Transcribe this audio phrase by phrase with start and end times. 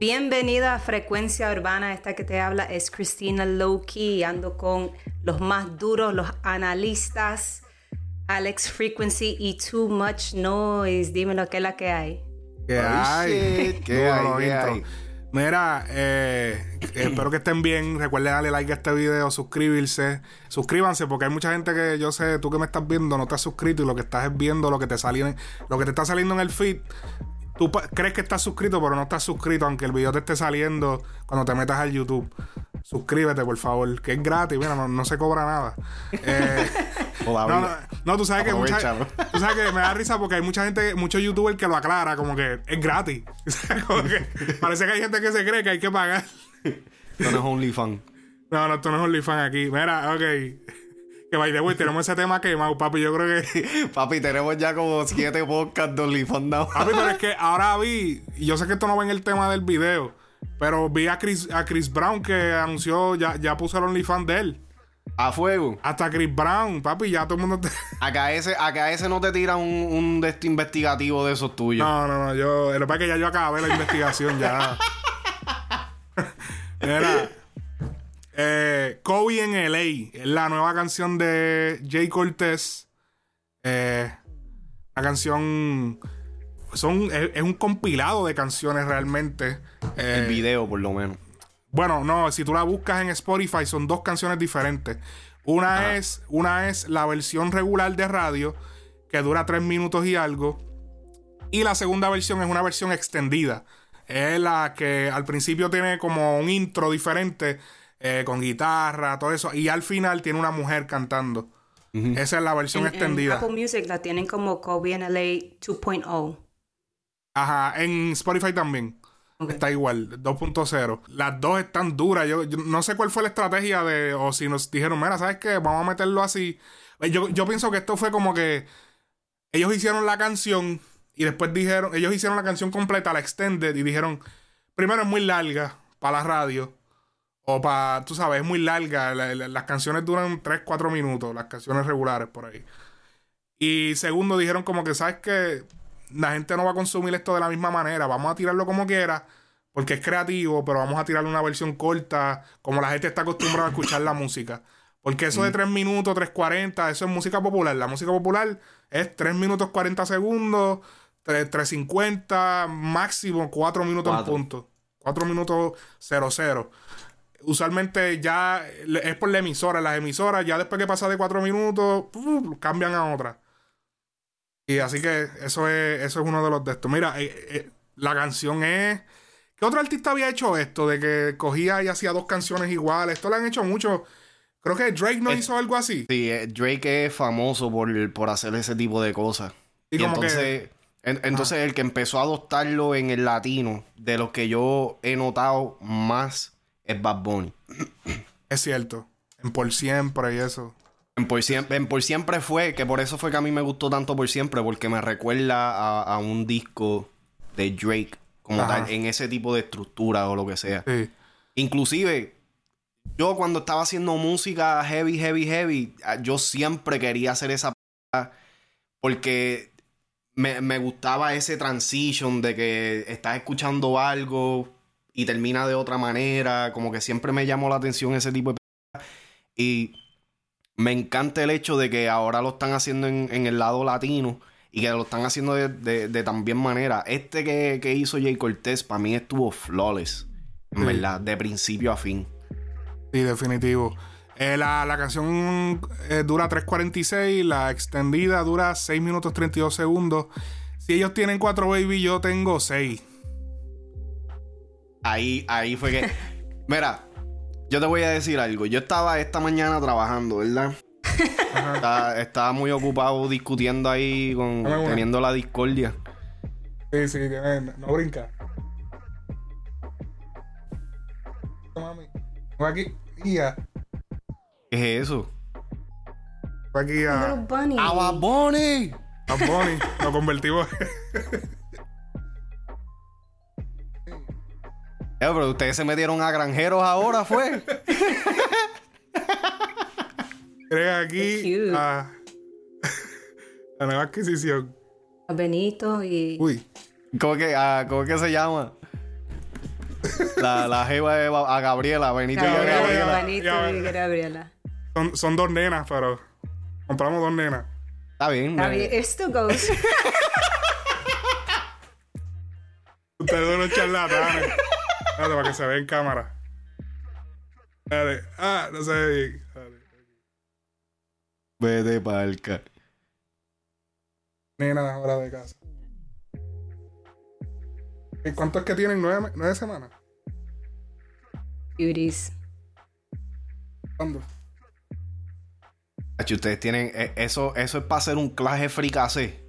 [0.00, 1.92] Bienvenida a Frecuencia Urbana.
[1.92, 4.22] Esta que te habla es Cristina Lowkey.
[4.22, 4.92] Ando con
[5.22, 7.62] los más duros, los analistas,
[8.26, 11.12] Alex Frequency y Too Much Noise.
[11.12, 12.24] Dime lo que es la que hay.
[12.66, 13.80] ¿Qué hay?
[13.84, 14.82] ¿Qué hay?
[15.32, 17.98] Mira, eh, espero que estén bien.
[17.98, 20.22] Recuerden darle like a este video, suscribirse.
[20.48, 23.34] Suscríbanse porque hay mucha gente que yo sé, tú que me estás viendo no te
[23.34, 25.34] has suscrito y lo que estás es viendo lo que te salió,
[25.68, 26.78] lo que te está saliendo en el feed
[27.58, 31.02] Tú crees que estás suscrito, pero no estás suscrito, aunque el video te esté saliendo
[31.26, 32.32] cuando te metas al YouTube.
[32.84, 35.74] Suscríbete, por favor, que es gratis, mira, no, se cobra nada.
[36.12, 36.70] Eh,
[37.26, 37.68] no,
[38.04, 38.94] no, tú sabes que mucha,
[39.32, 42.14] tú sabes que me da risa porque hay mucha gente, muchos youtubers que lo aclara
[42.14, 43.24] como que es gratis.
[44.60, 46.24] parece que hay gente que se cree que hay que pagar.
[47.18, 48.00] Esto no es OnlyFans.
[48.50, 49.70] No, no, esto no es OnlyFans aquí.
[49.70, 50.20] Mira, ok.
[51.30, 53.00] Que by the way, tenemos ese tema quemado, papi.
[53.00, 53.88] Yo creo que.
[53.94, 58.22] papi, tenemos ya como siete podcasts de OnlyFans Papi, pero es que ahora vi.
[58.36, 60.14] Y yo sé que esto no va en el tema del video.
[60.58, 64.38] Pero vi a Chris, a Chris Brown que anunció, ya, ya puso el OnlyFans de
[64.38, 64.60] él.
[65.16, 65.78] A fuego.
[65.82, 67.68] Hasta Chris Brown, papi, ya todo el mundo.
[68.00, 71.86] acá, ese, acá ese no te tira un, un de investigativo de esos tuyos.
[71.86, 72.34] No, no, no.
[72.34, 74.78] Yo, lo que es que ya yo acabé la investigación ya.
[76.80, 77.30] Era.
[78.40, 82.88] Eh, Kobe en LA la nueva canción de Jay Cortez.
[83.64, 84.12] Eh,
[84.94, 85.98] la canción.
[86.72, 89.58] Son, es, un compilado de canciones realmente.
[89.96, 91.16] El eh, video, por lo menos.
[91.70, 94.98] Bueno, no, si tú la buscas en Spotify, son dos canciones diferentes.
[95.44, 98.54] Una es, una es la versión regular de radio,
[99.10, 100.58] que dura tres minutos y algo.
[101.50, 103.64] Y la segunda versión es una versión extendida.
[104.08, 107.60] Es la que al principio tiene como un intro diferente
[108.00, 109.52] eh, con guitarra, todo eso.
[109.52, 111.50] Y al final tiene una mujer cantando.
[111.92, 113.34] Esa es la versión extendida.
[113.34, 115.08] En Apple Music la tienen como Kobe LA
[115.60, 116.36] 2.0.
[117.34, 119.00] Ajá, en Spotify también.
[119.48, 121.00] Está igual, 2.0.
[121.08, 122.28] Las dos están duras.
[122.28, 124.14] Yo, no sé cuál fue la estrategia de.
[124.14, 125.58] O si nos dijeron, mira, ¿sabes qué?
[125.58, 126.58] Vamos a meterlo así.
[127.10, 128.66] Yo, yo pienso que esto fue como que.
[129.52, 130.80] Ellos hicieron la canción
[131.18, 131.94] y después dijeron.
[131.94, 134.20] Ellos hicieron la canción completa, la extended, y dijeron.
[134.76, 136.72] Primero es muy larga para la radio.
[137.42, 139.14] O para, tú sabes, es muy larga.
[139.14, 142.64] las canciones duran 3, 4 minutos, las canciones regulares por ahí.
[143.58, 145.64] Y segundo, dijeron como que, ¿sabes que
[146.10, 148.06] La gente no va a consumir esto de la misma manera.
[148.06, 149.26] Vamos a tirarlo como quiera,
[149.72, 153.66] porque es creativo, pero vamos a tirarle una versión corta, como la gente está acostumbrada
[153.66, 154.62] a escuchar la música.
[155.02, 155.72] Porque eso de 3 mm.
[155.72, 157.74] minutos, 3.40, eso es música popular.
[157.74, 160.80] La música popular es 3 minutos 40 segundos,
[161.28, 164.70] 3.50, máximo 4 minutos en punto.
[164.98, 166.70] 4 minutos 00
[167.42, 169.80] usualmente ya es por la emisora.
[169.80, 172.06] Las emisoras, ya después que pasa de cuatro minutos,
[172.60, 173.40] cambian a otra.
[174.66, 176.90] Y así que eso es, eso es uno de los de estos.
[176.90, 179.00] Mira, eh, eh, la canción es.
[179.56, 180.86] ¿Qué otro artista había hecho esto?
[180.86, 183.14] De que cogía y hacía dos canciones iguales.
[183.14, 184.04] Esto lo han hecho mucho.
[184.60, 186.06] Creo que Drake no hizo algo así.
[186.08, 189.52] Sí, eh, Drake es famoso por, por hacer ese tipo de cosas.
[189.90, 190.68] Y, entonces,
[191.08, 195.76] entonces el que empezó a adoptarlo en el latino, de los que yo he notado
[195.80, 196.54] más
[196.84, 197.52] es Bad Bunny.
[198.48, 199.06] Es cierto.
[199.42, 200.74] En Por Siempre y eso.
[201.16, 203.60] En Por Siempre, en por siempre fue, que por eso fue que a mí me
[203.60, 207.08] gustó tanto Por Siempre, porque me recuerda a, un disco
[207.56, 210.84] de Drake, como tal, en ese tipo de estructura o lo que sea.
[210.86, 211.10] Sí.
[211.56, 212.34] Inclusive,
[213.16, 217.72] yo cuando estaba haciendo música heavy, heavy, heavy, ah, yo siempre quería hacer esa
[219.00, 219.72] porque
[220.38, 224.68] me, me, gustaba ese transition de que estás escuchando algo,
[225.18, 226.72] y termina de otra manera.
[226.72, 228.58] Como que siempre me llamó la atención ese tipo de...
[229.56, 229.96] Y
[230.76, 234.38] me encanta el hecho de que ahora lo están haciendo en, el lado latino
[234.70, 237.02] y que lo están haciendo de, de, también manera.
[237.04, 240.28] Este que, hizo Jay Cortés para mí estuvo flawless,
[240.70, 242.28] en verdad, de principio a fin.
[243.12, 243.96] Sí, definitivo.
[244.40, 250.26] Eh, la, canción eh, dura 3.46, la extendida dura 6 minutos 32 segundos.
[250.78, 253.02] Si ellos tienen 4 baby, yo tengo 6.
[255.02, 256.10] Ahí, ahí fue que.
[256.68, 257.08] Mira,
[257.68, 258.66] yo te voy a decir algo.
[258.66, 260.74] Yo estaba esta mañana trabajando, ¿verdad?
[262.18, 265.96] estaba, muy ocupado discutiendo ahí, con, teniendo la discordia.
[266.92, 267.18] Sí, sí,
[267.78, 268.30] no brinca.
[271.74, 272.06] Mami.
[272.58, 272.94] aquí.
[273.24, 273.56] Ya.
[274.70, 275.30] ¿Qué es eso?
[276.74, 277.34] aquí a.
[277.48, 277.76] Bunny.
[277.78, 278.92] ¡A Bunny!
[279.28, 279.78] A Bunny.
[280.02, 280.68] Lo convertimos.
[285.20, 287.60] Eh, pero ustedes se metieron a granjeros ahora, ¿fue?
[290.70, 292.08] Creen aquí a
[293.80, 294.76] la nueva adquisición.
[295.34, 296.36] Benito y.
[296.40, 296.64] Uy.
[297.18, 298.74] ¿Cómo que, ah, ¿cómo que se llama?
[300.36, 303.16] La, la jeva de a Gabriela, Benito y Gabriela, Gabriela.
[303.24, 303.90] Benito Ya, y ya.
[303.92, 304.52] Gabriela.
[304.98, 306.18] Son, son dos nenas, pero
[306.88, 307.64] compramos dos nenas.
[308.10, 308.50] Está bien.
[308.58, 309.70] Está bien, Esto goes.
[313.20, 314.52] Ustedes son unos charlatanes.
[315.10, 316.34] Espérate, para que se vea en cámara.
[317.84, 318.22] Dale.
[318.38, 319.46] Ah, no se ve bien.
[319.54, 319.78] Dale.
[321.60, 322.60] Vete palca.
[324.58, 325.54] Nena ahora de casa.
[328.24, 329.00] ¿Y cuánto es que tienen?
[329.00, 329.92] ¿Nueve, nueve semanas?
[331.78, 332.32] Beauties.
[333.96, 334.20] ¿Cuándo?
[336.34, 336.90] Ustedes tienen.
[336.94, 339.44] eh, Eso, eso es para hacer un claje fricase.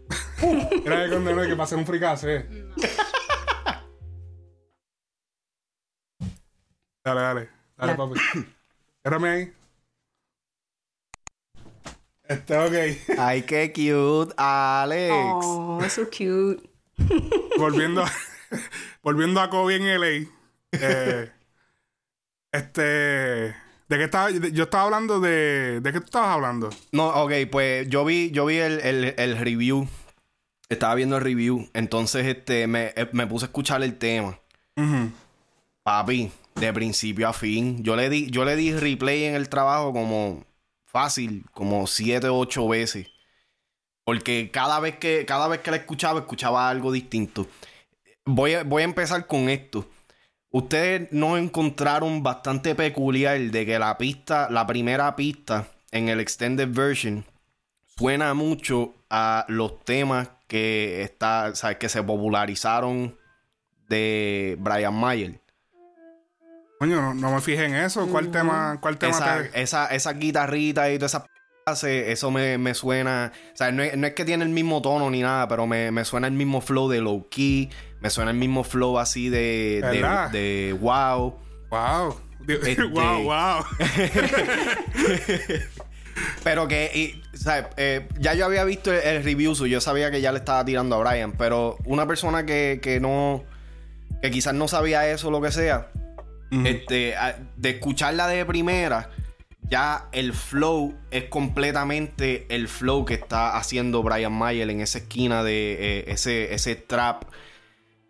[0.85, 2.45] Era de condenar que pase un fricase.
[7.03, 7.49] Dale, dale.
[7.77, 8.19] Dale, La- papi.
[9.03, 9.53] Espérame ahí.
[12.27, 13.17] Este, ok.
[13.17, 15.13] Ay, qué cute, Alex.
[15.15, 16.69] Oh, so cute.
[17.57, 18.11] volviendo, a-
[19.01, 20.29] volviendo a Kobe en LA.
[20.73, 21.31] eh,
[22.51, 23.55] este.
[23.89, 24.29] ¿De qué estaba?
[24.31, 25.81] Yo estaba hablando de.
[25.81, 26.69] ¿De qué tú estabas hablando?
[26.91, 29.87] No, ok, pues yo vi, yo vi el, el- el review.
[30.69, 31.67] Estaba viendo el review.
[31.73, 34.39] Entonces, este, me, eh, me puse a escuchar el tema.
[34.77, 35.11] Ujú.
[35.83, 37.83] Papi, de principio a fin.
[37.83, 40.45] Yo le di, yo le di replay en el trabajo como
[40.85, 43.07] fácil, como siete o ocho veces.
[44.05, 47.47] Porque cada vez que, cada vez que la escuchaba, escuchaba algo distinto.
[48.25, 49.87] Voy a, voy a empezar con esto.
[50.51, 56.67] Ustedes no encontraron bastante peculiar de que la pista, la primera pista en el extended
[56.71, 57.23] version,
[57.97, 61.77] suena mucho a los temas que está, ¿sabes?
[61.77, 63.15] que se popularizaron
[63.87, 65.39] de Brian Mayer.
[66.79, 68.07] Coño, no, no me fijé en eso.
[68.07, 71.27] ¿Cuál tema, cuál tema esa, te- esa, esa guitarrita y todas esas
[72.11, 73.31] eso me, me suena.
[73.53, 75.91] O sea, no es, no es que tiene el mismo tono ni nada, pero me,
[75.91, 77.69] me suena el mismo flow de low key.
[78.01, 79.81] Me suena el mismo flow así de,
[80.31, 81.35] de, wow.
[81.69, 82.19] Wow.
[82.47, 83.63] Este- Wow, wow.
[86.43, 87.21] Pero que, y,
[87.77, 90.65] eh, ya yo había visto el, el review, so yo sabía que ya le estaba
[90.65, 93.45] tirando a Brian, pero una persona que, que no,
[94.21, 95.91] que quizás no sabía eso lo que sea,
[96.65, 99.09] este, a- de escucharla de primera,
[99.69, 105.43] ya el flow es completamente el flow que está haciendo Brian Mayer en esa esquina
[105.43, 107.23] de eh, ese, ese trap,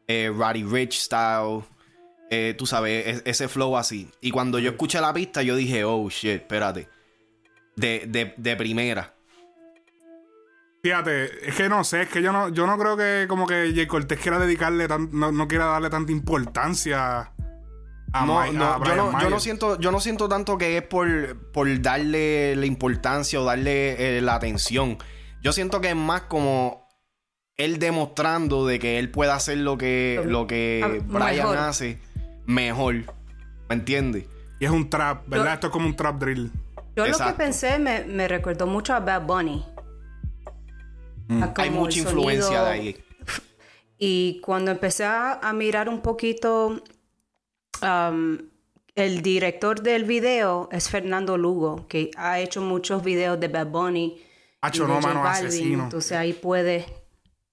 [0.07, 1.63] eh, Roddy Rich style.
[2.31, 4.09] eh, tú sabes, es- ese flow así.
[4.21, 6.88] Y cuando yo escuché la pista, yo dije, oh shit, espérate.
[7.75, 9.15] De, de, primera.
[10.83, 13.71] Fíjate, es que no sé, es que yo no, yo no creo que como que
[13.75, 17.31] Jay Cortés quiera dedicarle tan, no, no quiera darle tanta importancia
[18.13, 20.83] a, No, no, a yo, no, yo no siento, yo no siento tanto que es
[20.83, 24.97] por, por darle la importancia o darle eh, la atención.
[25.41, 26.88] Yo siento que es más como
[27.56, 31.57] él demostrando de que él puede hacer lo que, lo que Ah, Brian mejor.
[31.57, 32.00] hace
[32.45, 32.95] mejor.
[33.67, 34.25] ¿Me entiendes?
[34.59, 35.45] Y es un trap, ¿verdad?
[35.45, 36.51] Yo- Esto es como un trap drill.
[36.95, 39.65] Yo lo que pensé me, me recordó mucho a Bad Bunny.
[41.29, 42.65] A Hay mucha influencia sonido.
[42.65, 42.97] de ahí.
[44.01, 46.81] Y cuando empecé a, a mirar un poquito,
[47.81, 48.38] um,
[48.96, 54.21] el director del video es Fernando Lugo, que ha hecho muchos videos de Bad Bunny.
[54.62, 55.83] Hacho, no, mano, Balvin, asesino.
[55.86, 56.86] Entonces ahí puede.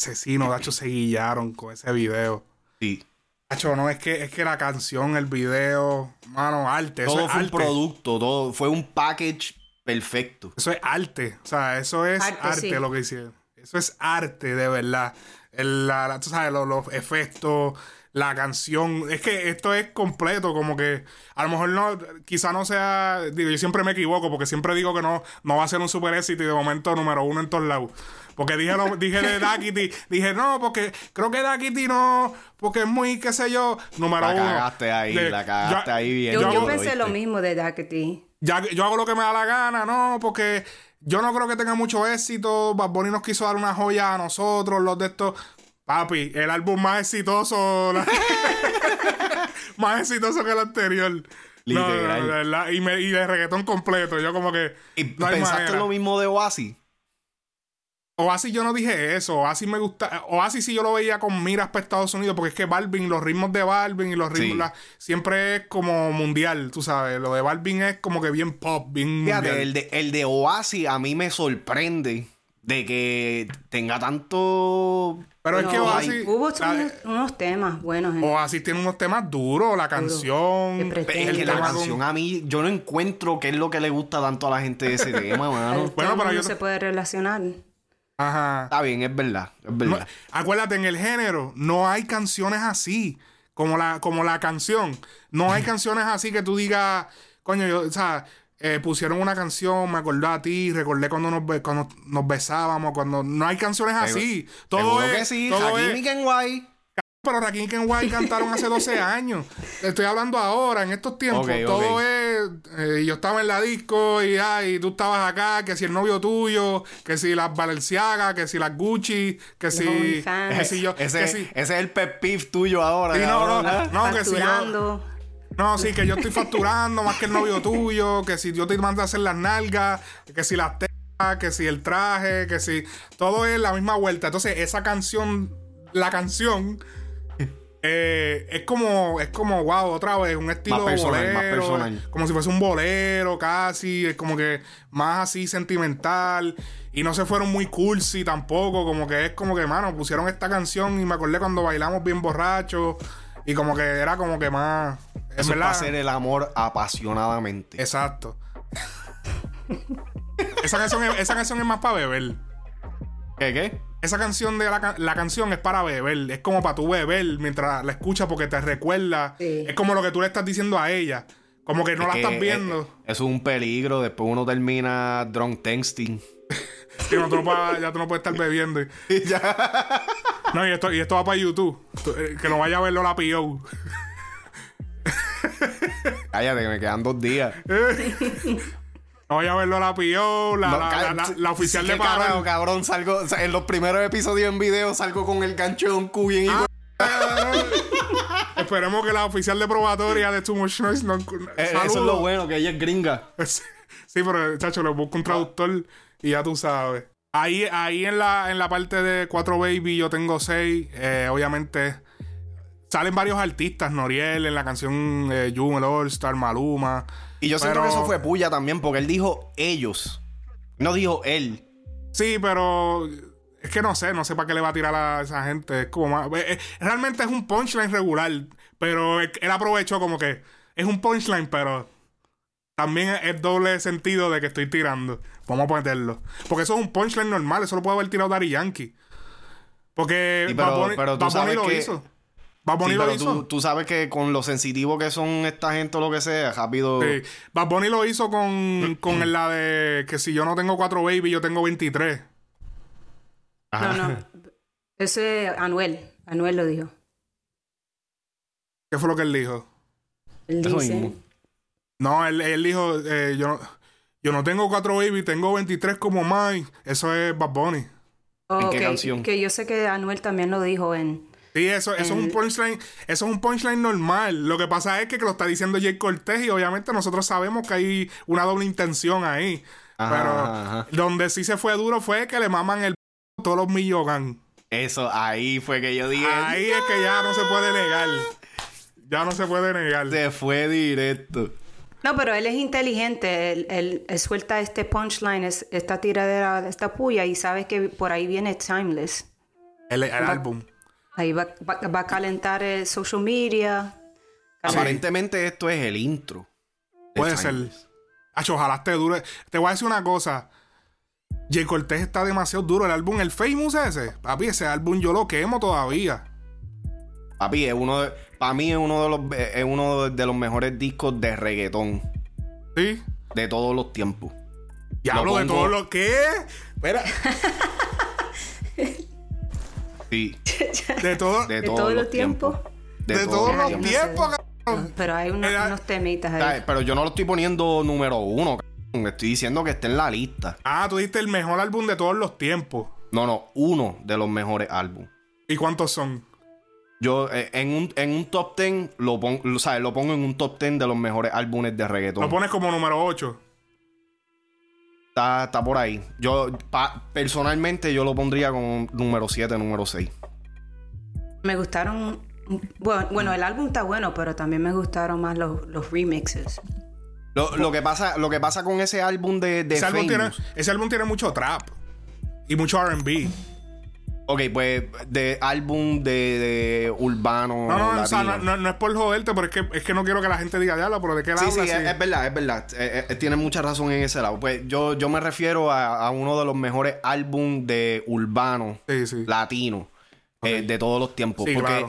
[0.01, 2.43] Asesino, de hecho se guillaron con ese video.
[2.81, 3.03] Sí.
[3.49, 7.05] Hacho, no, es que, es que la canción, el video, mano, arte.
[7.05, 9.55] Eso Todo es fue un producto, todo fue un package
[9.85, 10.53] perfecto.
[10.57, 11.39] Eso es arte.
[11.45, 12.71] O sea, eso es Arte, arte, sí.
[12.71, 13.33] lo que hicieron.
[13.55, 15.15] Eso es arte, de verdad.
[15.53, 17.75] El- la- la- tú sabes, los, los efectos,
[18.17, 19.11] la canción.
[19.11, 21.05] Es que esto es completo, como que
[21.35, 23.21] a lo mejor no, quizá no sea.
[23.31, 25.89] Digo, yo siempre me equivoco porque siempre digo que no, no va a ser un
[25.91, 27.91] super éxito y de momento número uno en todos lados.
[28.35, 32.87] Porque dije, lo- dije de Daquiti, dije no, porque creo que Daquiti no, porque es
[32.87, 34.45] muy, qué sé yo, número La uno.
[34.45, 36.35] cagaste ahí, De- la cagaste yo- ahí bien.
[36.35, 37.55] Yo, Yo yo hago- pensé lo mismo de
[38.41, 40.65] ya, yo hago lo que me da la gana, no, porque
[41.01, 42.75] yo no creo que tenga mucho éxito.
[42.75, 45.35] Bad Bunny nos quiso dar una joya a nosotros, los de estos.
[45.87, 47.93] Papi, el álbum más exitoso.
[47.95, 48.05] la-
[49.79, 51.13] más exitoso que el anterior.
[51.13, 52.27] No, no, no, Literal.
[52.27, 54.19] verdad, y, me- y de reggaetón completo.
[54.21, 54.75] Yo como que.
[54.97, 55.79] ¿Y no pensaste manera.
[55.79, 56.75] lo mismo de Oasis?
[58.19, 59.37] Oasis yo no dije eso.
[59.41, 60.25] Oasis me gusta.
[60.29, 62.35] Oasis sí yo lo veía con miras para Estados Unidos.
[62.35, 64.53] Porque es que Balvin, los ritmos de Balvin y los ritmos.
[64.53, 64.55] Sí.
[64.59, 67.21] la- siempre es como mundial, tú sabes.
[67.21, 69.63] Lo de Balvin es como que bien pop, bien Fíjate, mundial.
[69.63, 72.27] el de, el de Oasis a mí me sorprende
[72.67, 75.19] de que tenga tanto.
[75.43, 76.25] Pero es que No, Oasis.
[76.27, 78.17] Hubo la- unos, temas buenos.
[78.17, 80.89] en- Oasis tiene unos temas duros, la canción.
[80.91, 81.23] Pretende.
[81.23, 83.89] Es el que la canción a mí, yo no encuentro qué es lo que le
[83.91, 85.93] gusta tanto a la gente de ese tema, mano.
[85.95, 87.41] Bueno, pero yo- se puede relacionar.
[88.19, 88.65] Ajá.
[88.65, 89.51] Está bien, es verdad.
[89.63, 90.09] Es verdad.
[90.33, 93.19] acuérdate, en el género no hay canciones así.
[93.55, 94.99] Como la, como la canción.
[95.31, 97.07] No hay canciones así que tú digas,
[97.43, 98.25] coño, yo, o sea,
[98.59, 103.23] eh, pusieron una canción, me acordé a ti, recordé cuando nos, cuando nos besábamos, cuando
[103.23, 104.49] no hay canciones así.
[104.69, 105.95] Todo es, que sí, todo es,
[107.27, 109.45] pero Rakim y Kenway cantaron hace 12 años.
[109.83, 111.47] Estoy hablando ahora, en estos tiempos.
[111.67, 112.51] todo es.
[112.79, 116.21] Eh, yo estaba en la disco y, ay, tú estabas acá, que si el novio
[116.21, 120.23] tuyo, que si las Balenciaga, que si las Gucci, que si.
[120.25, 120.95] Que si yo.
[120.99, 123.19] Ese, ese es el pepif tuyo ahora.
[123.19, 125.16] no, no, no, que si yo.
[125.57, 128.77] No, sí, que yo estoy facturando más que el novio tuyo, que si yo te
[128.77, 130.01] mando a hacer las nalgas,
[130.35, 132.85] que si las tetas, que si el traje, que si.
[133.17, 134.27] Todo es la misma vuelta.
[134.29, 135.57] Entonces, esa canción,
[135.93, 136.79] la canción
[137.89, 142.09] eh, es como, es como, wow, otra vez, un estilo más personal, más personal.
[142.11, 144.61] como si fuese un bolero casi, es como que
[144.91, 146.57] más así sentimental.
[146.93, 150.49] Y no se fueron muy cursi tampoco, como que es como que, mano, pusieron esta
[150.49, 152.97] canción y me acordé cuando bailamos bien borrachos.
[153.47, 154.99] Y como que era como que más.
[155.37, 157.81] Eso es para hacer el amor apasionadamente.
[157.81, 158.37] Exacto.
[160.63, 162.35] esa, canción esa canción es más para beber.
[163.39, 163.87] ¿Qué qué?
[164.03, 167.93] esa canción de la, canción es para beber, es como para tú beber mientras la
[167.93, 169.37] escuchas porque te recuerda.
[169.39, 171.27] Es como lo que tú le estás diciendo a ella.
[171.65, 172.89] Como que no la estás viendo.
[173.05, 174.01] Es, es, un peligro.
[174.01, 176.21] Después uno termina drunk texting.
[177.11, 178.81] que no, tú no ya tú no puedes estar bebiendo.
[180.57, 181.79] no, y esto, y esto va para YouTube.
[182.17, 183.61] Eh, que no vaya a verlo la P.O.
[186.31, 187.55] Cállate, que me quedan dos días.
[189.29, 192.45] No voy a verlo la PIO, la, la, oficial de paro.
[192.45, 193.23] cabrón, salgo.
[193.37, 196.53] en los primeros episodios en video salgo con el gancho de un Q bien
[197.01, 197.65] ah,
[198.57, 201.17] Esperemos que la oficial de probatoria de Too Much Noise no.
[201.57, 203.31] Eh, eso es lo bueno, que ella es gringa.
[203.45, 203.63] sí,
[204.15, 205.85] pero, chacho, le busco un traductor
[206.23, 207.05] y ya tú sabes.
[207.41, 210.89] Ahí, ahí en la, en la parte de 4 Baby yo tengo 6.
[210.95, 211.97] Eh, obviamente
[212.89, 217.07] salen varios artistas, Noriel en la canción eh, Jun, el All Star, Maluma.
[217.41, 220.23] Y yo siento que eso fue puya también, porque él dijo ellos.
[220.79, 221.65] No dijo él.
[222.13, 223.07] Sí, pero
[223.61, 225.83] es que no sé, no sé para qué le va a tirar a esa gente.
[225.83, 228.33] Es como más, eh, eh, realmente es un punchline regular,
[228.79, 230.43] pero él, aprovechó como que
[230.75, 231.89] es un punchline, pero
[232.77, 235.21] también es doble sentido de que estoy tirando.
[235.49, 236.23] Vamos a meterlo.
[236.49, 238.95] Porque eso es un punchline normal, eso lo puede haber tirado Dari Yankee.
[239.95, 240.55] Porque
[240.95, 241.79] pero, tú sabes lo que...
[241.79, 242.05] hizo.
[242.65, 243.47] Bad Bunny lo hizo.
[243.47, 247.01] Tú, sabes que con lo sensitivo que son esta gente o lo que sea, rápido.
[247.01, 247.23] Sí.
[247.53, 251.31] Bad Bunny lo hizo con, con la de que si yo no tengo cuatro baby,
[251.31, 252.23] yo tengo 23.
[253.73, 254.19] No, no.
[254.99, 256.11] Ese Anuel.
[256.27, 256.89] Anuel lo dijo.
[258.91, 259.65] ¿Qué fue lo que él dijo?
[260.49, 261.13] Él dice.
[261.99, 263.61] No, él, él dijo, eh, yo, no,
[264.23, 266.71] yo no tengo cuatro baby, tengo 23 como Mike.
[266.85, 267.87] Eso es Bad Bunny.
[268.49, 269.23] ¿En qué canción?
[269.23, 271.27] Que yo sé que Anuel también lo dijo en
[271.57, 274.47] Sí, eso, eso es un punchline, eso es un punchline normal.
[274.47, 277.73] Lo que pasa es que, lo está diciendo Jay Cortés y obviamente nosotros sabemos que
[277.73, 279.65] hay una doble intención ahí.
[279.97, 282.95] pero donde sí se fue duro fue que le maman el
[283.43, 284.39] todos los Millogan.
[284.69, 286.27] Eso, ahí fue que yo dije.
[286.27, 288.09] Ahí es que ya no se puede negar.
[289.09, 290.11] Ya no se puede negar.
[290.11, 291.55] Se fue directo.
[292.03, 293.67] No, pero él es inteligente.
[293.69, 299.27] Él, suelta este punchline, esta tiradera, esta puya y sabe que por ahí viene Timeless.
[299.91, 300.63] El, el álbum.
[301.17, 303.95] Ahí va, a calentar el social media.
[304.63, 306.47] Aparentemente esto es el intro.
[307.15, 307.55] Puede ser.
[308.51, 309.23] ojalá te dure.
[309.51, 310.51] Te voy a decir una cosa.
[311.51, 312.85] Jay Cortés está demasiado duro.
[312.85, 314.13] El álbum, el Famous ese.
[314.21, 316.25] Papi, ese álbum yo lo quemo todavía.
[317.39, 319.21] Papi, es uno de, para mí es uno de los
[319.55, 322.03] es uno de los mejores discos de reggaetón.
[322.77, 323.03] Sí.
[323.35, 324.33] De todos los tiempos.
[325.03, 326.15] Ya hablo de todo lo que.
[326.75, 327.03] Espera.
[330.11, 330.37] Sí.
[331.03, 332.57] De, todo, de, todos los tiempos.
[333.07, 334.37] De, todos los tiempos,
[334.97, 336.63] Pero hay unos, temitas ahí.
[336.65, 338.59] Pero yo no lo estoy poniendo número uno,
[338.93, 340.57] Me Estoy diciendo que esté en la lista.
[340.65, 342.87] Ah, tú diste el mejor álbum de todos los tiempos.
[343.13, 345.11] No, no, uno de los mejores álbumes.
[345.49, 346.25] ¿Y cuántos son?
[347.01, 350.21] Yo eh, en, un, en un top ten lo, pongo, o sea, lo pongo en
[350.21, 352.23] un top ten de los mejores álbumes de reggaetón.
[352.23, 353.41] Lo pones como número 8.
[355.09, 356.03] Está, por ahí.
[356.19, 356.49] Yo,
[357.15, 360.11] personalmente, yo lo pondría como número 7, número 6.
[361.43, 362.21] Me gustaron.
[362.79, 366.61] Bueno, bueno, el álbum está bueno, pero también me gustaron más los, los remixes.
[367.35, 370.89] Lo, que pasa, lo que pasa con ese álbum de, ese, álbum tiene, ese álbum
[370.89, 371.63] tiene mucho trap
[372.49, 373.29] y mucho RB.
[374.29, 377.69] Ok, pues de álbum de, urbano.
[377.69, 380.21] No, no, o sea, no, es por joderte, pero es que, es que no quiero
[380.21, 381.49] que la gente diga diablo, pero de qué lado.
[381.49, 382.67] Sí, sí, es, verdad, es verdad.
[382.77, 384.41] Eh, eh, tiene mucha razón en ese lado.
[384.41, 388.81] Pues yo, yo me refiero a, uno de los mejores álbum de urbano
[389.27, 389.89] latino
[390.43, 391.47] eh, de todos los tiempos.
[391.55, 391.87] porque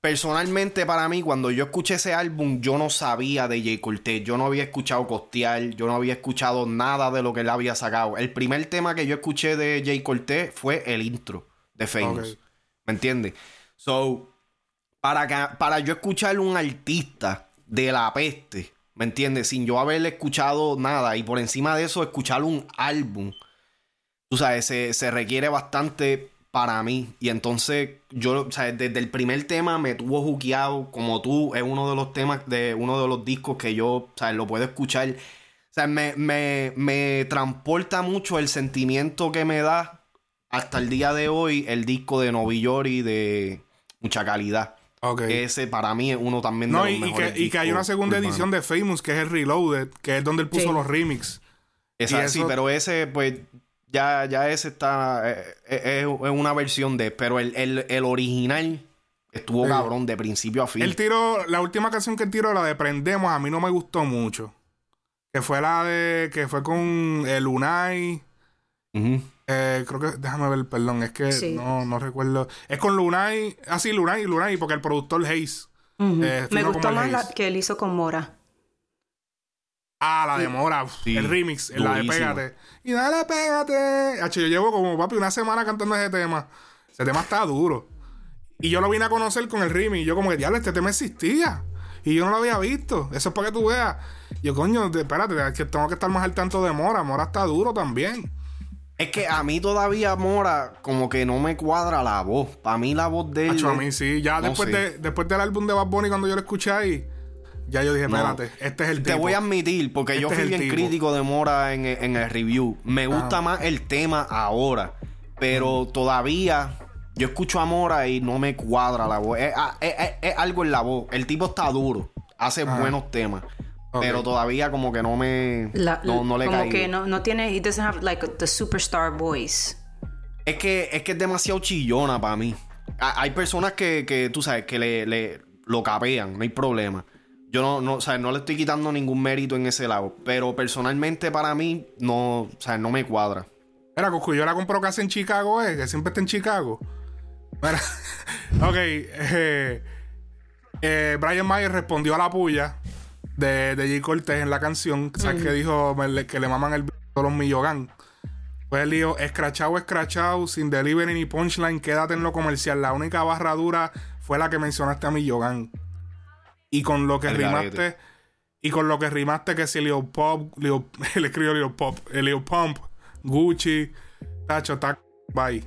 [0.00, 4.24] personalmente para mí, cuando yo escuché ese álbum, yo no sabía de Jay Cortez.
[4.24, 7.74] Yo no había escuchado Costial, yo no había escuchado nada de lo que él había
[7.74, 8.16] sacado.
[8.16, 12.38] El primer tema que yo escuché de Jay Cortez fue el intro de Famous.
[12.86, 13.34] ¿Me entiendes?
[13.76, 14.34] So,
[15.00, 19.48] para, para yo escuchar un artista de la peste, ¿me entiendes?
[19.48, 23.32] Sin yo haberle escuchado nada y por encima de eso escuchar un álbum,
[24.28, 27.14] tú sabes, se, requiere bastante para mí.
[27.20, 31.62] Y entonces yo, o sea, desde el primer tema me tuvo juqueado, como tú, es
[31.62, 34.64] uno de los temas de uno de los discos que yo, o sea, lo puedo
[34.64, 35.10] escuchar.
[35.10, 40.03] O sea, me, me, me transporta mucho el sentimiento que me da
[40.56, 43.60] hasta el día de hoy el disco de Novillori de
[44.00, 44.76] mucha calidad.
[45.28, 47.84] Ese para mí es uno también de los y, mejores que, y que hay una
[47.84, 51.42] segunda edición de Famous que es el Reloaded, que es donde él puso los remix.
[51.98, 53.34] Exacto, sí, pero ese pues
[53.88, 57.54] ya, ya ese está eh, eh, es, una versión de, pero el,
[57.88, 58.80] el, original
[59.30, 60.82] estuvo cabrón de principio a fin.
[60.82, 64.04] El tiro, la última canción que tiró, la de Prendemos, a mí no me gustó
[64.04, 64.54] mucho.
[65.32, 68.22] Que fue la de que fue con el Unai.
[69.46, 72.48] Eh, creo que, déjame ver, perdón, es que no, no recuerdo.
[72.68, 75.68] Es con Lunay, ah, sí, Lunay, Lunay, porque el productor Hayes.
[75.98, 78.38] Eh, Me gustó más la que él hizo con Mora.
[80.00, 82.54] Ah, la de Mora, el remix, la de Pégate.
[82.82, 84.20] Y dale, pégate.
[84.20, 86.48] H, yo llevo como papi una semana cantando ese tema.
[86.90, 87.88] Ese tema está duro.
[88.60, 90.02] Y yo lo vine a conocer con el remix.
[90.02, 91.64] Y yo, como que, diablo, este tema existía.
[92.02, 93.08] Y yo no lo había visto.
[93.12, 93.96] Eso es para que tú veas.
[94.42, 97.02] Yo, coño, espérate, que tengo que estar más al tanto de Mora.
[97.02, 98.30] Mora está duro también.
[98.96, 102.56] Es que a mí todavía Mora como que no me cuadra la voz.
[102.56, 103.66] Para mí la voz de él...
[103.66, 104.22] a mí sí.
[104.22, 107.08] Ya después, de, después del álbum de Bad Bunny cuando yo lo escuché ahí...
[107.66, 110.48] Ya yo dije, espérate, este es el Te voy a admitir, porque yo este fui
[110.50, 112.76] bien crítico de Mora en, el review.
[112.84, 114.94] Me gusta más el tema ahora.
[115.40, 116.78] Pero todavía
[117.14, 119.38] yo escucho a Mora y no me cuadra la voz.
[119.38, 119.54] Es,
[120.36, 121.06] algo en la voz.
[121.10, 122.12] El tipo está duro.
[122.38, 123.42] Hace buenos temas.
[124.00, 125.70] Pero todavía como que no me...
[126.04, 127.54] no, no le Como que no, no tiene...
[127.54, 129.76] He doesn't have like the superstar voice.
[130.44, 132.54] Es que, es que es demasiado chillona para mí.
[132.98, 137.04] Hay personas que, que tú sabes, que le, le, lo capean, no hay problema.
[137.50, 140.16] Yo no, no, o sea, no le estoy quitando ningún mérito en ese lado.
[140.24, 143.46] Pero personalmente para mí, no, o sea, no me cuadra.
[143.96, 146.80] Mira, yo la compro casi en Chicago, eh, que siempre está en Chicago.
[147.62, 147.80] Mira,
[148.68, 149.82] ok, eh,
[150.82, 152.80] eh, Brian Mayer respondió a la puya
[153.36, 154.02] de, de J.
[154.02, 155.42] Cortés en la canción, ¿sabes?
[155.42, 155.96] Que dijo
[156.28, 157.90] que le maman el todos los Millogan.
[158.68, 162.82] Pues él dijo, escrachado, escrachado, sin delivery ni punchline, quédate en lo comercial.
[162.82, 165.70] La única barra dura fue la que mencionaste a Millogan.
[166.70, 167.96] Y con lo que rimaste,
[168.60, 172.22] y con lo que rimaste que si Leo Pop, Leo, él escribió Leo Pop, eh,
[172.22, 172.78] Leo Pump,
[173.22, 173.92] Gucci,
[174.48, 174.98] Tacho, Tac,
[175.32, 175.62] bye.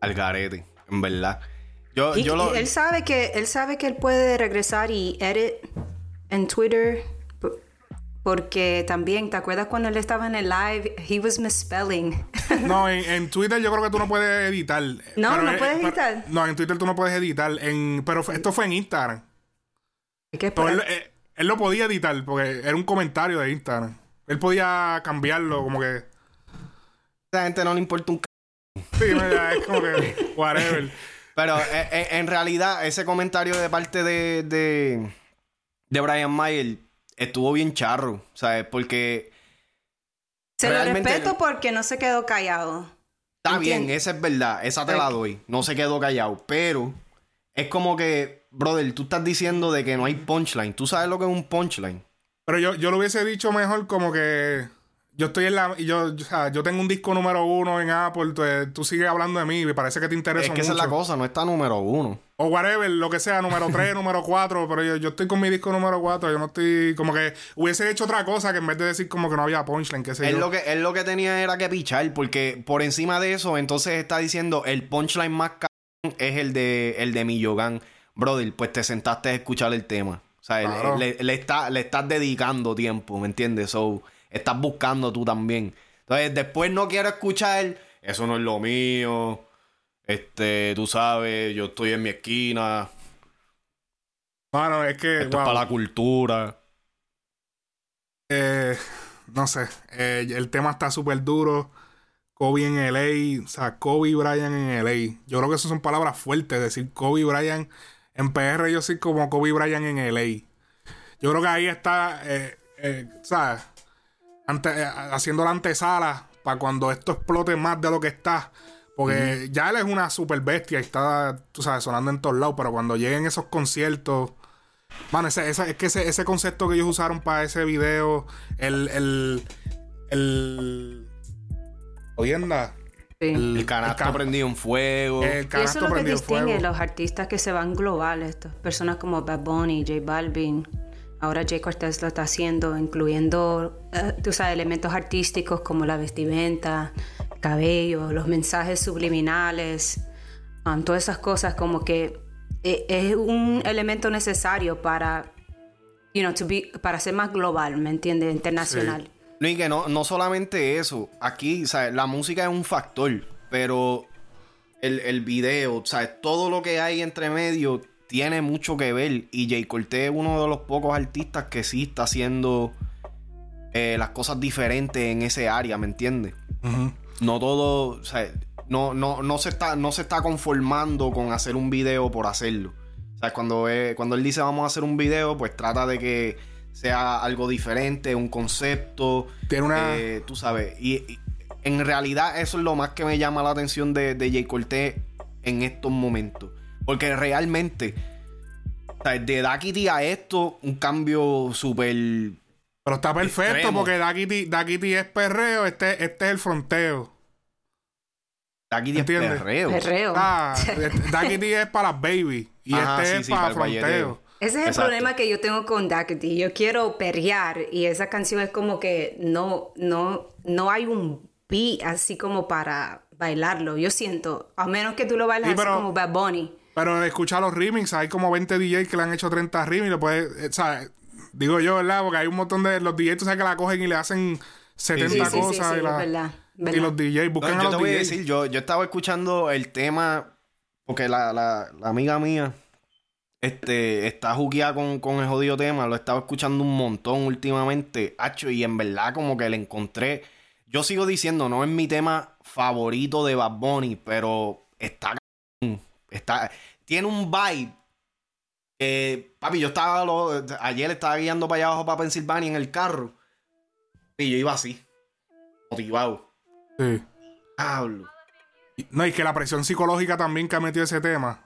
[0.00, 1.40] Al garete, en verdad.
[1.94, 2.54] Yo, yo lo...
[2.54, 5.54] él sabe que él sabe que él puede regresar y edit
[6.32, 7.04] en Twitter
[8.22, 10.94] porque también, ¿te acuerdas cuando él estaba en el live?
[11.08, 12.24] He was misspelling.
[12.62, 14.82] no, en, Twitter yo creo que tú no puedes editar.
[15.16, 16.24] No, no puedes editar.
[16.28, 17.50] no, en Twitter tú no puedes editar.
[17.60, 19.24] En, pero esto fue en Instagram.
[20.38, 23.98] ¿Qué él, eh, él, lo podía editar porque era un comentario de Instagram.
[24.28, 26.04] Él podía cambiarlo como que...
[27.32, 28.24] A la gente no le importa un c...
[28.98, 30.32] Sí, es como que...
[30.36, 30.92] Whatever.
[31.34, 35.10] Pero eh, eh, en realidad ese comentario de parte de de
[36.00, 36.78] Brian Mayer
[37.16, 38.66] estuvo bien charro, ¿sabes?
[38.66, 39.32] Porque.
[40.58, 42.86] Se lo respeto porque no se quedó callado.
[43.44, 45.40] Está bien, esa es verdad, esa te la doy.
[45.48, 46.94] No se quedó callado, pero
[47.54, 50.74] es como que, brother, tú estás diciendo de que no hay punchline.
[50.74, 52.04] ¿Tú sabes lo que es un punchline?
[52.44, 54.68] Pero yo, yo lo hubiese dicho mejor como que
[55.22, 55.76] yo estoy en la.
[55.78, 58.32] Yo, o sea, yo tengo un disco número uno en Apple.
[58.72, 59.64] Tú, sigues hablando de mí.
[59.64, 60.48] Me parece que te interesa.
[60.48, 62.18] Es que esa es la cosa, no está número uno.
[62.38, 64.66] O whatever, lo que sea, número tres, número cuatro.
[64.68, 66.28] Pero yo, yo, estoy con mi disco número cuatro.
[66.32, 66.96] Yo no estoy.
[66.96, 69.64] Como que hubiese hecho otra cosa que en vez de decir como que no había
[69.64, 70.40] punchline, qué sé él yo.
[70.40, 72.12] Lo que, él lo que tenía era que pichar.
[72.14, 76.96] Porque por encima de eso, entonces está diciendo el punchline más caro es el de,
[76.98, 77.80] el de Millogan.
[78.16, 80.20] Brother, pues te sentaste a escuchar el tema.
[80.40, 83.70] O sea, le, le, está, le estás dedicando tiempo, ¿me entiendes?
[83.70, 85.74] So estás buscando tú también.
[86.00, 89.46] Entonces, después no quiero escuchar, eso no es lo mío.
[90.06, 92.90] Este, tú sabes, yo estoy en mi esquina.
[94.52, 95.22] Bueno, es que.
[95.22, 96.58] Esto es para la cultura.
[98.28, 98.76] Eh,
[99.34, 99.68] no sé.
[99.92, 101.70] Eh, el tema está súper duro.
[102.34, 105.20] Kobe en LA, o sea, Kobe Bryant en LA.
[105.26, 107.70] Yo creo que eso son palabras fuertes, decir Kobe Bryant
[108.14, 110.44] en PR, yo soy como Kobe Bryant en LA.
[111.20, 113.62] Yo creo que ahí está, eh, eh, ¿sabes?
[114.48, 118.50] Eh, haciendo la antesala para cuando esto explote más de lo que está.
[118.96, 122.54] Porque ya él es una super bestia y está, tú sabes, sonando en todos lados.
[122.56, 124.32] Pero cuando lleguen esos conciertos.
[125.10, 128.26] Bueno, ese, es que ese, ese, concepto que ellos usaron para ese video,
[128.58, 128.88] el.
[128.88, 129.42] el,
[130.10, 131.08] el
[132.16, 132.74] Oyenda.
[133.18, 135.22] El, el canasto prendido en fuego.
[135.22, 138.36] El y eso es lo que distingue los artistas que se van globales.
[138.62, 140.66] Personas como Bad Bunny, J Balvin.
[141.22, 146.92] Ahora Jay Cortez lo está haciendo, incluyendo, eh, tú elementos artísticos como la vestimenta,
[147.38, 150.00] cabello, los mensajes subliminales,
[150.66, 152.20] um, todas esas cosas como que
[152.64, 155.32] eh, es un elemento necesario para,
[156.12, 156.24] you
[156.80, 158.34] para ser más global, ¿me entiendes?
[158.34, 159.08] Internacional.
[159.38, 161.62] No, y que no, no solamente eso, aquí.
[161.92, 164.06] La música es un factor, pero
[164.80, 166.20] el, el video, ¿sabes?
[166.20, 169.28] Todo lo que hay entre medio tiene mucho que ver.
[169.30, 172.72] Y Jay Cortez es uno de los pocos artistas que sí está haciendo
[173.72, 176.34] eh, las cosas diferentes en ese área, ¿me entiendes?
[177.20, 178.30] No todo, o sea,
[178.68, 182.72] no, no, no, se está, no se está conformando con hacer un video por hacerlo.
[183.16, 186.36] O sea, cuando, cuando él dice vamos a hacer un video, pues trata de que
[186.72, 189.28] sea algo diferente, un concepto.
[189.48, 189.96] Tiene una.
[189.96, 190.78] Eh, tú sabes.
[190.80, 191.18] Y,
[191.62, 194.96] en realidad, eso es lo más que me llama la atención de, de Jay Cortez
[195.44, 196.50] en estos momentos.
[196.84, 197.94] Porque realmente,
[198.86, 201.94] o sea, de a esto, un cambio súper.
[202.84, 207.12] Pero está perfecto porque Dakity, es perreo, este, este es el fronteo.
[208.70, 209.70] Dakity es perreo.
[209.70, 210.14] Perreo.
[210.16, 210.56] Ah,
[211.12, 214.20] Dakity es para baby y este es para, fronteo.
[214.40, 216.36] Ese es el problema que yo tengo con Dakity.
[216.36, 221.82] Yo quiero perrear y esa canción es como que no, no, no hay un beat
[221.84, 223.76] así como para bailarlo.
[223.76, 226.61] Yo siento, a menos que tú lo bailes así como Bad Bunny.
[226.74, 230.10] Pero escucha los remix, hay como 20 DJs que le han hecho 30 remix, lo
[230.10, 230.90] eh, ¿sabes?
[231.32, 232.02] Digo yo, ¿verdad?
[232.02, 234.38] Porque hay un montón de los DJs, tú sabes que la cogen y le hacen
[234.76, 235.76] 70 cosas.
[236.56, 239.50] y, los DJs buscan a los yo te voy a decir, yo, yo estaba escuchando
[239.50, 240.38] el tema,
[240.86, 242.54] porque la, la, la amiga mía
[243.42, 248.48] este, está jugueada con, con el jodido tema, lo estaba escuchando un montón últimamente, hacho,
[248.50, 250.22] y en verdad como que le encontré.
[250.66, 255.16] Yo sigo diciendo, no es mi tema favorito de Bad Bunny, pero está
[256.12, 256.50] Está,
[256.84, 257.74] tiene un vibe
[258.78, 260.04] que, papi, yo estaba,
[260.60, 263.14] ayer estaba guiando para allá abajo para Pensilvania en el carro
[264.16, 264.84] y yo iba así,
[265.70, 266.32] motivado.
[266.78, 267.02] Sí.
[267.56, 268.08] Hablo.
[268.90, 271.44] No, y que la presión psicológica también que ha metido ese tema.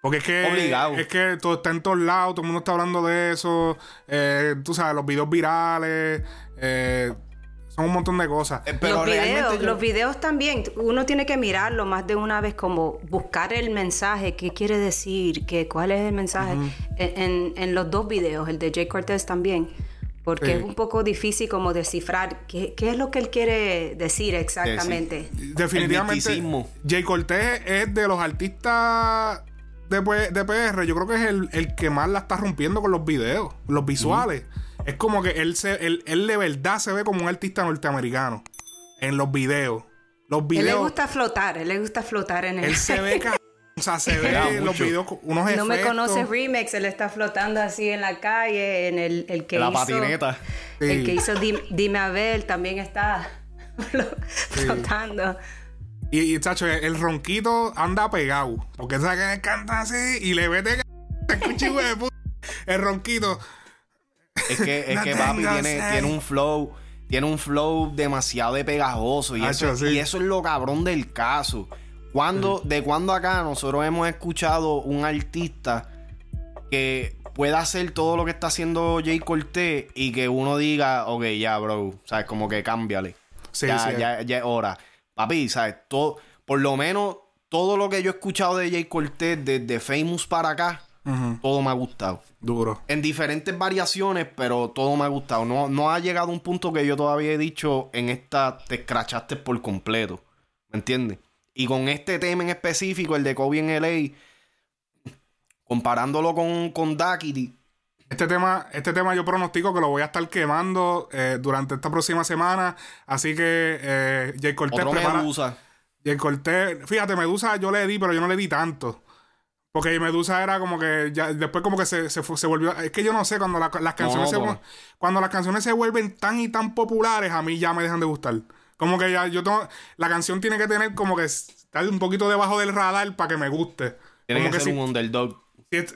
[0.00, 3.04] Porque es que, es que todo está en todos lados, todo el mundo está hablando
[3.04, 3.76] de eso.
[4.06, 6.22] Eh, tú sabes, los videos virales.
[6.56, 7.12] Eh,
[7.84, 8.62] un montón de cosas.
[8.66, 12.54] Eh, pero los, videos, los videos también, uno tiene que mirarlo más de una vez,
[12.54, 16.56] como buscar el mensaje, qué quiere decir, qué, cuál es el mensaje.
[16.96, 19.68] en, los dos videos, el de Jay Cortez también.
[20.24, 25.30] Porque es un poco difícil como descifrar qué, es lo que él quiere decir exactamente.
[25.32, 26.42] Definitivamente,
[26.86, 29.40] Jay Cortez es de los artistas
[29.88, 33.04] de, de PR, yo creo que es el, que más la está rompiendo con los
[33.04, 34.44] videos, los visuales.
[34.88, 38.42] Es como que él, se, él, de verdad se ve como un artista norteamericano
[39.02, 39.84] en los videos.
[40.30, 40.66] Los videos.
[40.66, 42.64] Él le gusta flotar, él le gusta flotar en el.
[42.64, 43.20] Él se ve
[43.76, 45.68] O sea, se ve en los videos unos efectos.
[45.68, 49.58] No me conoce Remix, él está flotando así en la calle, en el, el que
[49.58, 49.78] la hizo...
[49.78, 50.38] patineta.
[50.80, 53.28] El que hizo Dime Abel también está
[54.30, 55.36] flotando.
[56.10, 58.56] Y, y, chacho, el ronquito anda pegado.
[58.74, 60.80] Porque sabe que canta así y le vete
[62.66, 63.38] el ronquito.
[64.48, 66.72] Es que, es que papi tiene, tiene, un flow.
[67.08, 69.36] Tiene un flow demasiado de pegajoso.
[69.36, 71.68] Y, eso, y eso es lo cabrón del caso.
[72.12, 75.90] Cuando, De cuando acá nosotros hemos escuchado un artista
[76.70, 81.24] que pueda hacer todo lo que está haciendo Jay Cortez y que uno diga, ok,
[81.38, 82.26] ya, bro, ¿sabes?
[82.26, 83.14] Como que cámbiale.
[83.60, 84.78] ya, ya, ya es hora.
[85.14, 85.76] Papi, ¿sabes?
[85.88, 90.26] Todo, por lo menos todo lo que yo he escuchado de Jay Cortez desde Famous
[90.26, 90.82] para acá,
[91.40, 92.22] todo me ha gustado.
[92.40, 92.80] Duro.
[92.88, 95.44] En diferentes variaciones, pero todo me ha gustado.
[95.44, 99.36] No, no ha llegado un punto que yo todavía he dicho en esta te escrachaste
[99.36, 100.22] por completo.
[100.70, 101.18] ¿Me entiendes?
[101.54, 104.14] Y con este tema en específico, el de Kobe en LA,
[105.64, 106.96] comparándolo con, con
[108.08, 111.90] Este tema, este tema yo pronostico que lo voy a estar quemando eh, durante esta
[111.90, 112.76] próxima semana.
[113.06, 115.56] Así que eh, Jay Cortez Medusa.
[116.04, 119.02] Jay Cortez, fíjate, Medusa yo le di, pero yo no le di tanto.
[119.78, 122.72] Porque Medusa era como que ya después como que se, se, se volvió.
[122.78, 124.36] Es que yo no sé, cuando las canciones se
[124.98, 128.06] cuando las canciones se vuelven tan y tan populares, a mí ya me dejan de
[128.06, 128.40] gustar.
[128.76, 129.68] Como que ya yo tengo.
[129.96, 133.36] La canción tiene que tener como que estar un poquito debajo del radar para que
[133.36, 133.96] me guste.
[134.26, 135.40] Tiene como que, ser un underdog.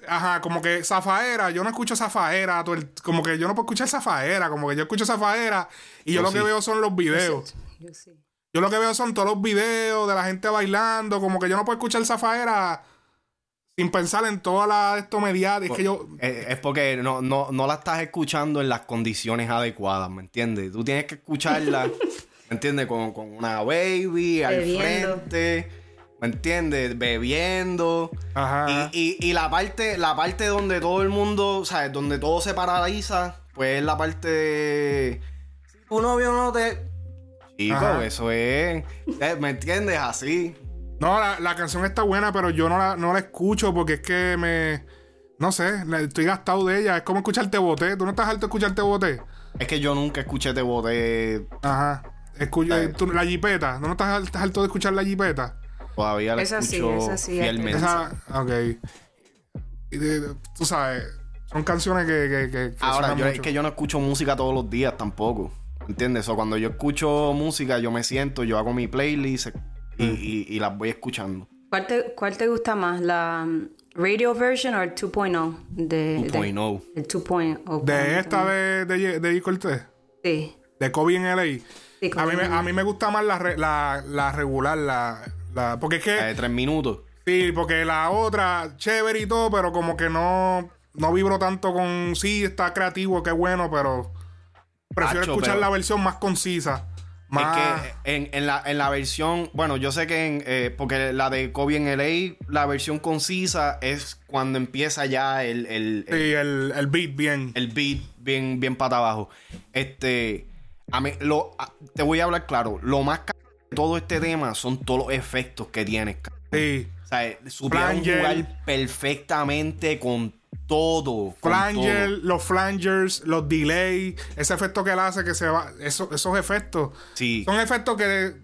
[0.07, 2.63] ajá, como que Zafaera, yo no escucho Zafaera,
[3.03, 5.69] como que yo no puedo escuchar Zafaera, como que yo escucho Zafaera
[6.05, 7.57] y yo, lo que veo son los videos.
[7.81, 8.13] Yo, sí.
[8.53, 11.57] yo lo que veo son todos los videos de la gente bailando, como que yo
[11.57, 12.92] no puedo escuchar Zafaera
[13.77, 15.73] sin pensar en toda la esto mediática.
[15.73, 16.07] Es que yo.
[16.21, 20.73] Eh, es porque no, no, no la estás escuchando en las condiciones adecuadas, ¿me entiendes?
[20.73, 21.87] Tú tienes que escucharla,
[22.51, 22.87] ¿me entiendes?
[22.87, 25.71] Con, con una baby al frente.
[26.21, 26.97] ¿Me entiendes?
[26.97, 28.11] Bebiendo.
[28.35, 28.91] Ajá.
[28.93, 31.91] Y, y, y, la parte, la parte donde todo el mundo, ¿sabes?
[31.91, 35.21] Donde todo se paraliza, pues es la parte de.
[35.67, 36.79] Si tu novio no te.
[37.59, 38.85] Chico, eso es.
[39.41, 39.99] ¿Me entiendes?
[39.99, 40.55] Así.
[41.03, 44.37] No, la, canción está buena, pero yo no la, no la escucho porque es que
[44.39, 44.87] me.
[45.41, 46.99] No sé, estoy gastado de ella.
[46.99, 47.97] Es como escuchar Te Boté.
[47.97, 49.21] ¿Tú no estás alto de escuchar Te Boté?
[49.59, 51.49] Es que yo nunca escuché Te Boté.
[51.63, 52.05] Ajá.
[52.39, 52.77] Escucha,
[53.13, 53.81] la jipeta.
[53.81, 55.59] ¿No, no estás alto de escuchar la jipeta?
[55.97, 57.79] Todavía la escucho esa sí, fielmente.
[57.79, 58.51] Esa, ok.
[59.91, 59.99] Y
[60.57, 61.03] tú sabes,
[61.47, 62.49] son canciones que...
[62.51, 65.53] que, Ahora, yo, es que yo no escucho música todos los días tampoco.
[65.89, 66.29] ¿Entiendes?
[66.29, 69.49] O cuando yo escucho música, yo me siento, yo hago mi playlist
[69.99, 71.49] y, las voy escuchando.
[71.71, 73.01] ¿Cuál te, ¿Cuál te gusta más?
[73.01, 75.57] ¿La um, radio version o el 2.0?
[75.75, 76.83] 2.0.
[76.95, 77.85] El 2.0.
[77.85, 79.43] ¿De esta de, de, de
[80.23, 80.57] Sí.
[80.79, 81.45] De Kobe en LA.
[82.01, 85.23] Sí, a, mí me, a mí me gusta más la, la, la regular, la,
[85.55, 86.17] la, porque es que...
[86.17, 87.01] La de tres minutos.
[87.25, 92.15] Sí, porque la otra, chévere y todo, pero como que no, no vibro tanto con...
[92.17, 94.13] Sí, está creativo, qué bueno, pero...
[94.95, 96.92] Prefiero escuchar la versión más concisa.
[97.33, 97.47] Es
[98.05, 101.51] que en, la, en la versión, bueno, yo sé que en, eh, porque la de
[101.51, 106.87] Kobe en LA, la versión concisa es cuando empieza ya el, el, sí, el, el,
[106.89, 107.53] beat bien.
[107.55, 109.31] El beat bien, bien para abajo.
[109.73, 110.47] Este,
[110.91, 111.57] a mí, lo,
[111.95, 113.33] te voy a hablar claro, lo más de
[113.75, 116.19] todo este tema son todos los efectos que tiene.
[116.53, 116.87] Sí.
[117.03, 120.35] O sea, supieron jugar perfectamente con
[120.73, 121.35] todo.
[121.43, 125.71] Flanger, los flangers, los delays, ese efecto que él hace que se va.
[125.81, 126.93] Eso, esos efectos.
[127.13, 127.45] Sí.
[127.45, 128.37] Son efectos que,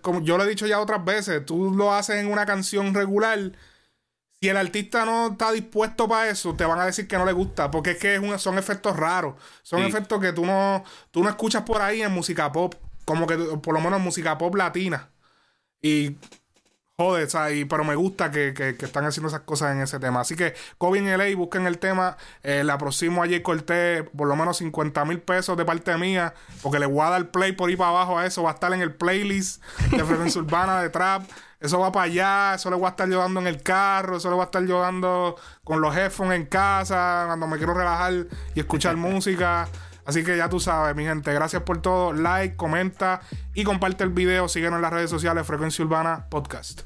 [0.00, 3.52] como yo lo he dicho ya otras veces, tú lo haces en una canción regular.
[4.40, 7.32] Si el artista no está dispuesto para eso, te van a decir que no le
[7.32, 7.70] gusta.
[7.70, 9.34] Porque es que son efectos raros.
[9.62, 12.74] Son efectos que tú no, tú no escuchas por ahí en música pop.
[13.04, 15.10] Como que por lo menos en música pop latina.
[15.82, 16.16] Y
[16.96, 17.66] Joder, ¿sabes?
[17.68, 20.20] pero me gusta que, están haciendo esas cosas en ese tema.
[20.20, 22.16] Así que, Kobe en LA, busquen el tema.
[22.44, 26.34] Eh, le aproximo a Jay Cortés por lo menos 50 mil pesos de parte mía.
[26.62, 28.44] Porque le voy a dar play por ahí para abajo a eso.
[28.44, 31.24] Va a estar en el playlist de Frecuencia Urbana de Trap.
[31.58, 32.54] Eso va para allá.
[32.54, 34.18] Eso le voy a estar llevando en el carro.
[34.18, 37.24] Eso le voy a estar llevando con los headphones en casa.
[37.26, 38.12] Cuando me quiero relajar
[38.54, 39.66] y escuchar música.
[40.06, 41.32] Así que ya tú sabes, mi gente.
[41.32, 42.12] Gracias por todo.
[42.12, 43.20] Like, comenta
[43.54, 44.48] y comparte el video.
[44.48, 46.82] Síguenos en las redes sociales Frecuencia Urbana Podcast.